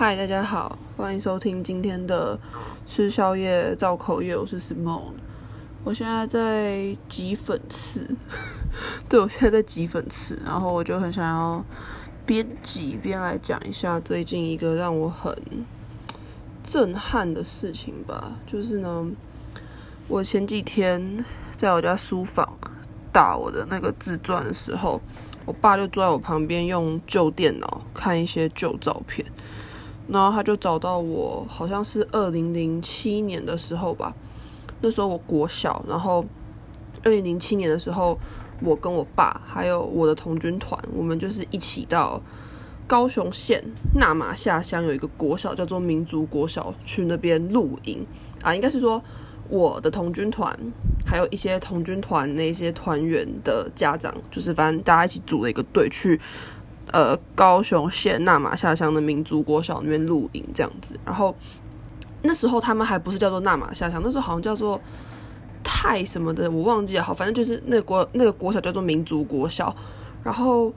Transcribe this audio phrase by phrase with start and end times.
[0.00, 2.40] 嗨，大家好，欢迎收听今天的
[2.86, 5.12] 吃宵夜造口业，我是 Simone。
[5.84, 8.16] 我现在在挤粉刺，
[9.10, 11.62] 对，我现在在挤粉刺，然后我就很想要
[12.24, 15.36] 边挤边来讲一下最近一个让我很
[16.64, 18.32] 震撼的事情吧。
[18.46, 19.06] 就是呢，
[20.08, 21.22] 我前几天
[21.54, 22.56] 在我家书房
[23.12, 24.98] 打我的那个自传的时候，
[25.44, 29.26] 我爸就坐在我旁边用旧电脑看一些旧照片。
[30.12, 34.12] 然后他就找到我，好像是二零零七年的时候吧。
[34.80, 36.24] 那时候我国小，然后
[37.04, 38.18] 二零零七年的时候，
[38.60, 42.20] 我跟我爸还有我的童军团，我们就是一起到
[42.86, 43.62] 高雄县
[43.94, 48.04] 那马下乡有一个国小叫做民族国小，去那边露营
[48.42, 48.54] 啊。
[48.54, 49.00] 应该是说
[49.48, 50.58] 我的童军团
[51.06, 56.18] 还有一些童军团那些团员的家长，就是反正大家一起组了一个队去。
[56.92, 61.34] 呃，高雄县那玛夏乡的民族国小那边露营这样子，然后
[62.22, 64.80] 那时候他们还不是叫做那玛夏乡，那时候好像叫做
[65.62, 67.02] 泰什么的，我忘记了。
[67.02, 69.74] 好，反正就是那个国那个国小叫做民族国小。
[70.22, 70.72] 然后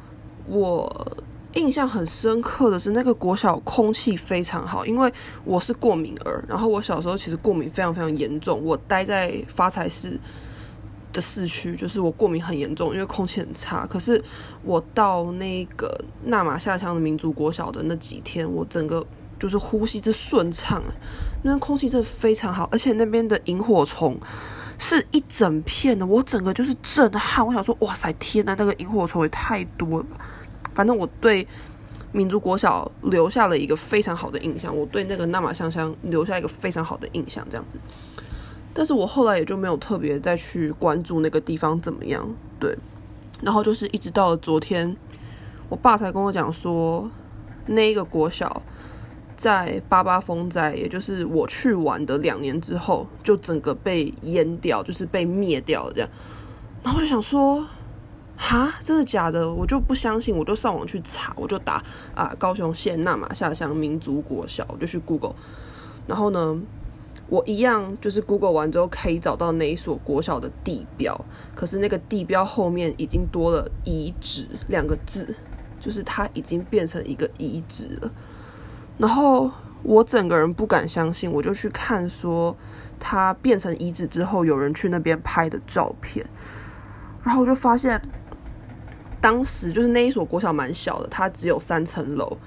[0.48, 1.18] 我
[1.56, 5.12] 印象很深刻的是，那个国小空气非常好，因为
[5.44, 10.20] 我是过敏儿，然后我小时候其实过敏非常非常严重，我待在发财室。
[11.14, 13.86] 的市区就是我过敏很严重，因为空气很差。
[13.86, 14.22] 可是
[14.64, 19.06] 我到那个纳玛下乡的民族国小的那几天，我整个
[19.40, 20.84] 就是呼吸是顺畅，
[21.44, 24.18] 那边空气真的非常好，而且那边的萤火虫
[24.80, 27.46] 是一整片的，我整个就是震撼。
[27.46, 30.18] 我想说，哇塞，天呐，那个萤火虫也太多了吧！
[30.74, 31.48] 反正我对
[32.12, 37.78] 民族国小留下了一个非常好的印象，我对那个纳玛夏乡留下一个非常好的印象，这样子。
[38.74, 42.28] 但是我后来也就没有特别再去关注那个地方怎么样，
[42.60, 42.78] 对。
[43.42, 44.96] 然后就是一直到了昨天，
[45.70, 47.10] 我爸才跟我讲说，
[47.66, 48.62] 那一个国小
[49.36, 56.10] 在八八风灾，也就是我去玩的两年之后，就整个被淹掉，就是被灭掉这样。
[56.82, 57.66] 然后我就想说，
[58.38, 59.52] 哈，真的假的？
[59.52, 61.84] 我就不相信，我就上网去查，我就打
[62.16, 65.36] 啊，高雄县那马下乡民族国小，我就去 Google，
[66.08, 66.58] 然后呢，
[67.34, 71.20] 我一样就是 Google 完之后可以找到那一所国小的地标，
[71.56, 75.34] 可是那个地标后面已经多了遗址两个字，
[75.80, 78.12] 就是它已经变成一个遗址了。
[79.00, 79.50] 然后
[79.82, 82.56] 我整个人不敢相信，我就去看说
[83.00, 86.24] 它变成遗址之后有人去那边拍的照片，
[87.24, 88.00] 然后我就发现
[89.20, 92.38] 当时就是那一所国小蛮小的，它只有三层楼，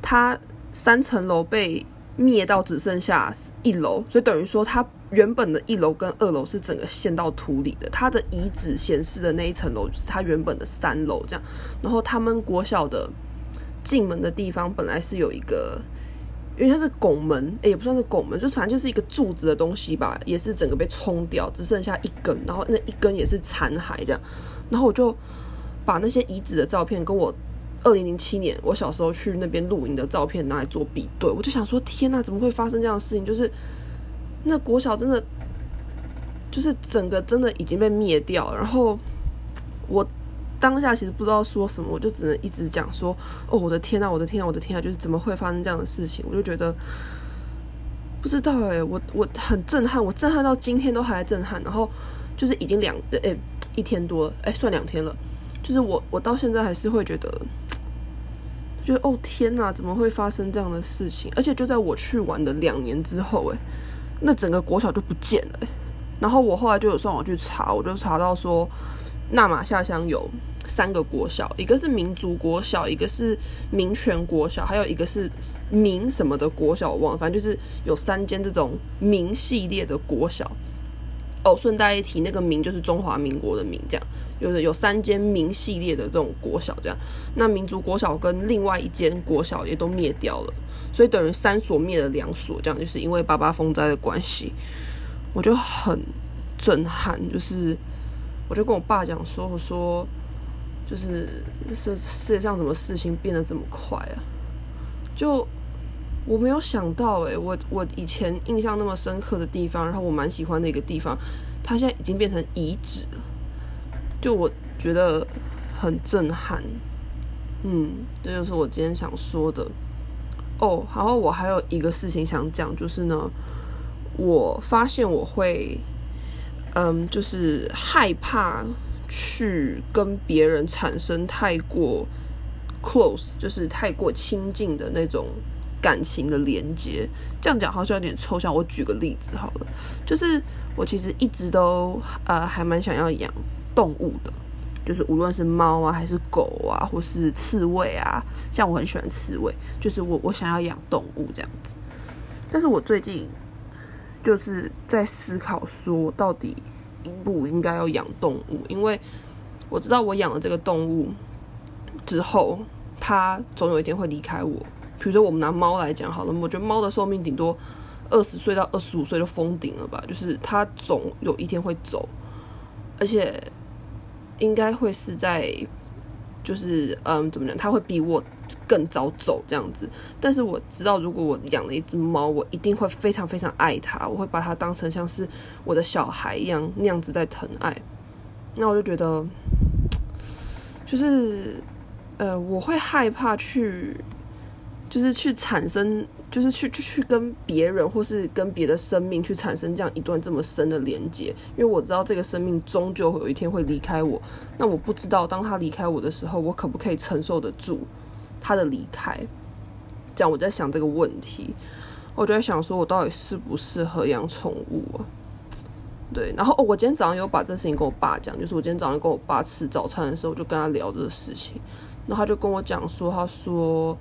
[0.00, 0.38] 它
[0.72, 1.84] 三层楼被。
[2.18, 7.88] 灭到只剩下一楼，所以等于说它原本的一楼跟二楼是整个陷到土里的。
[7.90, 11.42] 它的遗址显示的那一层楼就是它原本的三楼这样。
[11.80, 13.08] 然后他们国小的
[13.84, 15.80] 进门的地方本来是有一个，
[16.58, 24.20] 因为它是拱门，欸，也不算是拱门，就反正就是一个柱子的东西吧，也是整个被冲掉，只剩下一根，然后那一根也是残骸这样。
[24.68, 25.16] 然后我就
[25.86, 27.32] 把那些遗址的照片跟我。
[27.84, 33.24] 二零零七年，我小时候去那边露营的照片拿来做比对，我就想说：天哪，怎么会发生这样的事情？
[33.24, 33.50] 就是
[34.44, 35.22] 那国小真的，
[36.50, 38.52] 就是整个真的已经被灭掉。
[38.54, 38.98] 然后
[39.86, 40.04] 我
[40.58, 43.16] 当下其实不知道说什么，我就只能一直讲说：
[43.48, 44.80] 哦，我的天哪，我的天哪，我的天哪！
[44.80, 46.24] 就是怎么会发生这样的事情？
[46.28, 46.74] 我就觉得
[48.20, 51.62] 不知道哎、我我很震撼，我震撼到今天都还在震撼。
[51.62, 51.88] 然后
[52.36, 53.36] 就是已经两哎、
[53.76, 55.14] 一天多了，哎、算两天了，
[55.62, 57.40] 就是我我到现在还是会觉得。
[58.88, 61.30] 觉得哦天哪，怎么会发生这样的事情？
[61.36, 63.58] 而且就在我去玩的两年之后，哎，
[64.22, 65.68] 那整个国小就不见了。
[66.18, 68.66] 然后我后来就有上网去查，我就查到说，
[69.30, 70.26] 那玛下乡有
[70.66, 73.38] 三个国小，一个是民族国小，一个是
[73.70, 75.30] 民权国小，还有一个是
[75.70, 80.50] 民什么的国小，我忘了，反正就是有三间这种民系列的国小。
[81.48, 84.06] 哦，顺带一提，那个民就是中华民国的民，这样
[84.40, 86.96] 就是有三间民系列的这种国小，这样
[87.36, 90.54] 那民族国小跟另外一间国小也都灭掉了，
[90.92, 94.52] 所以等于三所灭了两所，这样就是因为八八风灾的关系，
[95.32, 95.98] 我就很
[96.56, 97.76] 震撼，就是
[98.48, 100.06] 我就跟我爸讲说，我说
[100.86, 101.42] 就是
[101.74, 104.22] 世世界上怎么事情变得这么快啊，
[105.16, 105.46] 就。
[106.28, 111.16] 我没有想到、欸，诶，我我以前印象那么深刻的地方，然后我蛮喜欢的一个地方，
[111.64, 113.18] 它现在已经变成遗址了，
[114.20, 115.26] 就我觉得
[115.80, 116.62] 很震撼。
[117.62, 119.66] 嗯，这就是我今天想说的。
[120.60, 123.30] 哦，然后我还有一个事情想讲，就是呢，
[124.18, 125.80] 我发现我会，
[126.74, 128.64] 嗯，就是害怕
[129.08, 132.06] 去跟别人产生太过
[132.82, 135.28] close，就是太过亲近的那种。
[135.80, 137.08] 感情的连接。
[137.40, 139.66] 这样讲好像有点抽象，我举个例子好了，
[140.06, 140.42] 就是
[140.76, 143.32] 我其实一直都呃还蛮想要养
[143.74, 144.32] 动物的，
[144.84, 151.76] 就是无论是猫啊还是狗啊，或是刺猬啊，像我很喜欢刺猬，就是我我想要养动物这样子。
[152.50, 153.28] 但是我最近
[154.24, 156.56] 就是在思考说，到底
[157.04, 158.60] 应不应该要养动物？
[158.68, 159.00] 因为
[159.68, 161.12] 我知道我养了这个动物
[162.06, 162.58] 之后，
[162.98, 164.54] 它总有一天会离开我。
[164.98, 167.56] 比如说，我们拿猫来讲好了，我觉得猫的寿命顶多
[168.10, 172.08] 二十岁到二十五岁就封顶了吧，就是它总有一天会走，
[172.98, 173.40] 而且
[174.38, 175.54] 应该会是在，
[176.42, 177.56] 就是嗯，怎么讲？
[177.56, 178.22] 它会比我
[178.66, 179.88] 更早走这样子。
[180.20, 185.28] 但是我知道，如果我养了一只猫，我一定会非常非常爱它，我会把它当成像是
[185.64, 187.80] 我的小孩一样那样子在疼爱。
[188.56, 189.24] 那我就觉得，
[190.84, 191.62] 就是
[192.16, 193.96] 呃，我会害怕去。
[194.88, 201.26] 就是去产生，就是去去去跟别人，或是跟别的生命去产生这样一段这么深的连接，
[201.56, 204.20] 因为我知道这个生命终究会有一天会离开我。
[204.56, 207.80] 那我不知道当他离开我的时候，我可不可以承受得住
[208.40, 209.20] 他的离开？
[210.14, 211.54] 这样我在想这个问题，
[212.14, 215.04] 我就在想说，我到底适不适合养宠物啊？
[216.14, 221.60] 对，然后哦，我今天早上有把这事情跟我爸讲，就是我今天早上跟我爸吃早餐的时候，我就跟他聊这个事情，
[222.06, 223.94] 然后他就跟我讲说，他说。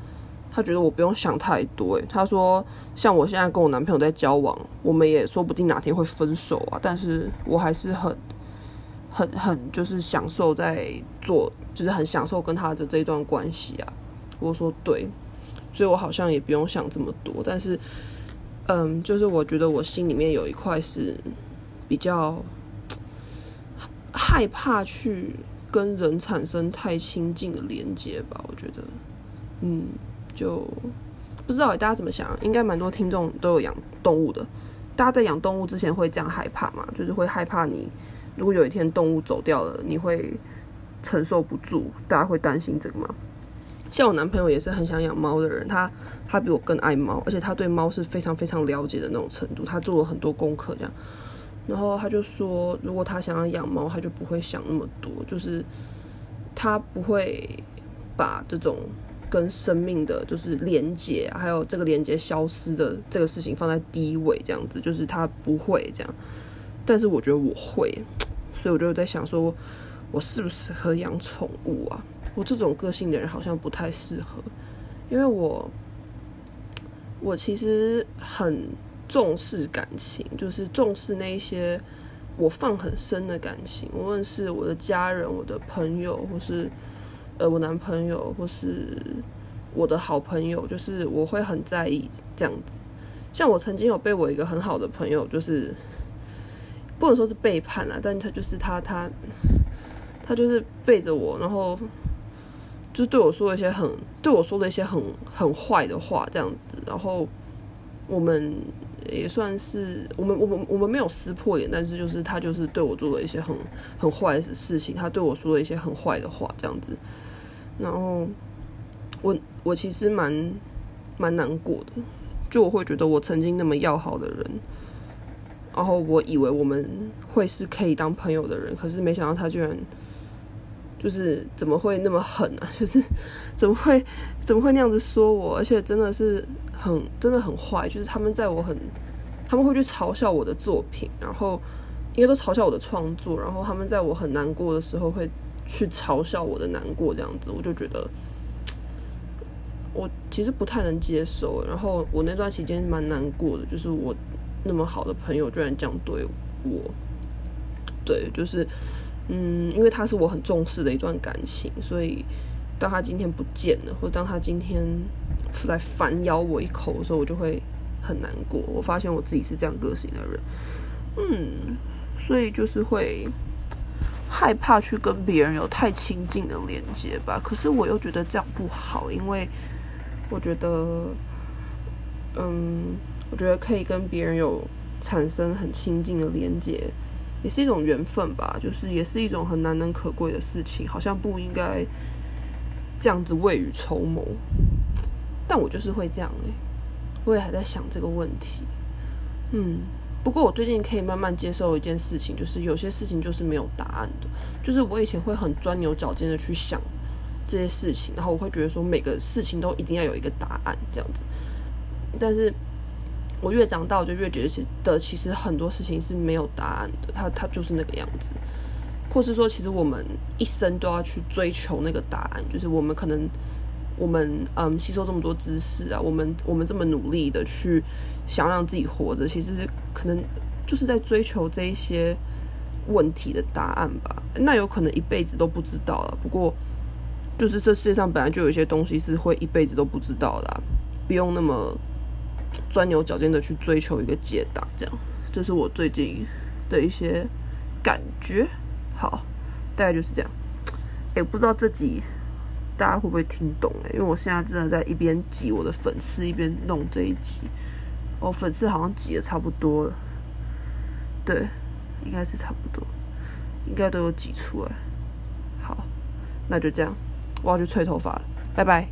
[0.49, 2.65] 他觉得我不用想太多，他说
[2.95, 8.17] 像我现在跟我男朋友在交往，我们也说不定哪天会分手啊，但是我还是很、
[9.11, 10.91] 很、很就是享受在
[11.21, 13.93] 做，就是很享受跟他的这一段关系啊。
[14.39, 15.07] 我说对，
[15.73, 17.79] 所以我好像也不用想这么多，但是，
[18.65, 21.15] 嗯，就是我觉得我心里面有一块是
[21.87, 22.35] 比较
[24.11, 25.35] 害怕去
[25.69, 28.81] 跟人产生太亲近的连接吧，我觉得，
[29.61, 29.85] 嗯。
[30.37, 30.63] 就
[31.47, 34.45] 不知道大家怎么想，应该蛮多听众都有养动物的。
[34.95, 36.87] 大家在养动物之前会这样害怕吗？
[36.95, 37.89] 就是会害怕你
[38.35, 40.33] 如果有一天动物走掉了，你会
[41.01, 41.89] 承受不住。
[42.07, 43.07] 大家会担心这个吗？
[43.89, 45.89] 像我男朋友也是很想养猫的人，他
[46.27, 49.65] 他比我更爱猫，而且他对猫是非常非常了解的那种程度。
[49.65, 50.91] 他做了很多功课，这样。
[51.65, 55.65] 然后他就说，如果他想要养猫，他就不会想那么多，就是
[56.53, 57.63] 他不会
[58.15, 58.77] 把这种。
[59.29, 66.15] 跟生命的就是连接，还有这个连接消失的这个事情放在第一位，这样子就是他不会这样，
[66.85, 67.93] 但是我觉得我会，
[68.53, 69.53] 所以我就在想说，
[70.11, 72.01] 我适不适合养宠物啊？
[72.35, 74.41] 我这种个性的人好像不太适合，
[75.09, 75.69] 因为我
[77.19, 78.69] 我其实很
[79.09, 81.81] 重视感情，就是重视那一些
[82.37, 86.69] 我放很深的感情，无论是我的家人、我的朋友，或是。
[87.37, 88.97] 呃，我男朋友或是
[89.73, 92.61] 我的好朋友，就是我会很在意这样子。
[93.31, 95.73] 像我曾经有被我一个很好的朋友，就是
[96.97, 99.07] 不能说是背叛啊，但他就是他他
[100.23, 101.77] 他就是背着我，然后
[102.91, 103.87] 就对我说一些很
[104.23, 104.99] 对我说了一些很
[105.31, 106.81] 很坏的话，这样子。
[106.87, 107.27] 然后
[108.07, 108.55] 我们
[109.11, 113.55] 也算是我们我们我们没有撕破脸，但是就是他就是对我做了一些很
[113.99, 116.97] 很坏的事情，他对我说了一些很坏的话，这样子。
[117.79, 118.27] 然后
[119.21, 120.53] 我我其实蛮
[121.17, 121.93] 蛮难过的，
[122.49, 124.51] 就我会觉得我曾经那么要好的人，
[125.75, 129.77] 然后我以为我们会是可以当朋友的人，可是没想到他居然
[130.97, 132.67] 就是怎么会那么狠啊？
[132.79, 132.99] 就是
[133.55, 134.03] 怎么会
[134.41, 135.55] 怎么会那样子说我？
[135.57, 138.75] 而且真的是很真的很坏，就是他们在我很
[139.45, 141.61] 他们会去嘲笑我的作品，然后
[142.15, 145.29] 应该都嘲笑我的创作，然后他们在我很难过的时候会。
[145.67, 148.09] 去嘲笑我的难过这样子，我就觉得
[149.93, 151.61] 我其实不太能接受。
[151.67, 154.15] 然后我那段期间蛮难过的，就是我
[154.63, 156.25] 那么好的朋友居然这样对
[156.63, 156.89] 我。
[158.05, 158.65] 对，就是
[159.27, 162.23] 嗯，因为他是我很重视的一段感情，所以
[162.79, 164.81] 当他今天不见了，或当他今天
[165.67, 167.61] 来反咬我一口的时候，我就会
[168.01, 168.61] 很难过。
[168.67, 170.39] 我发现我自己是这样个性的人，
[171.17, 171.77] 嗯，
[172.25, 173.27] 所以就是会。
[174.29, 179.47] 害怕去跟别人有太亲近的连接吧，可是我又觉得这样不好，因为
[180.29, 181.07] 我觉得，
[182.35, 182.95] 嗯，
[183.31, 184.61] 我觉得可以跟别人有
[185.01, 186.91] 产生很亲近的连接，
[187.43, 191.85] 也是一种缘分吧，就是也是一种很难能可贵的事情，好像不应该
[192.99, 194.23] 这样子未雨绸缪，
[195.47, 196.53] 但我就是会这样诶，
[197.25, 198.63] 我也还在想这个问题，
[199.51, 199.79] 嗯。
[200.23, 204.27] 不过我最近可以慢慢接受一件事情，就是有些事情就是没有答案的。
[204.61, 206.81] 就是我以前会很钻牛角尖的去想
[207.47, 211.23] 这些事情，然后我会觉得说每个事情都一定要有一个答案这样子。
[212.19, 212.53] 但是
[213.41, 218.31] 我越长大，我就越觉得其的其实很多事情是没有答案的，它它就是那个样子，
[219.09, 220.05] 或是说，其实我们
[220.37, 223.29] 一生都要去追求那个答案，就是我们可能
[223.97, 227.83] 我们嗯吸收这么多知识啊，我们我们这么努力的去
[228.27, 230.17] 想让自己活着，其实可能
[230.65, 232.15] 就是在追求这一些
[232.87, 234.23] 问题的答案吧。
[234.35, 236.53] 那有可能一辈子都不知道了，不过。
[237.39, 240.63] 就是这世界上本来就有一些东西是会一辈子都不知道的，
[241.07, 241.77] 不用那么
[242.67, 244.67] 钻牛角尖的去追求一个解答。
[244.75, 244.97] 这样，
[245.31, 246.25] 这是我最近
[246.67, 247.27] 的一些
[247.83, 248.47] 感觉。
[248.95, 249.23] 好，
[249.75, 250.31] 大概就是这样。
[251.15, 252.01] 也，不知道这集
[252.77, 253.71] 大家会不会听懂？
[253.83, 257.49] 哎，因为我现在真的在一边挤我的粉刺，一边弄这一集。
[258.19, 259.93] 哦，粉刺好像挤的差不多了。
[261.25, 261.47] 对，
[262.05, 262.85] 应该是差不多，
[263.65, 264.71] 应该都有挤出来。
[265.61, 265.85] 好，
[266.47, 266.93] 那就这样。
[267.43, 268.21] 我要去吹头发了，
[268.55, 268.87] 拜拜。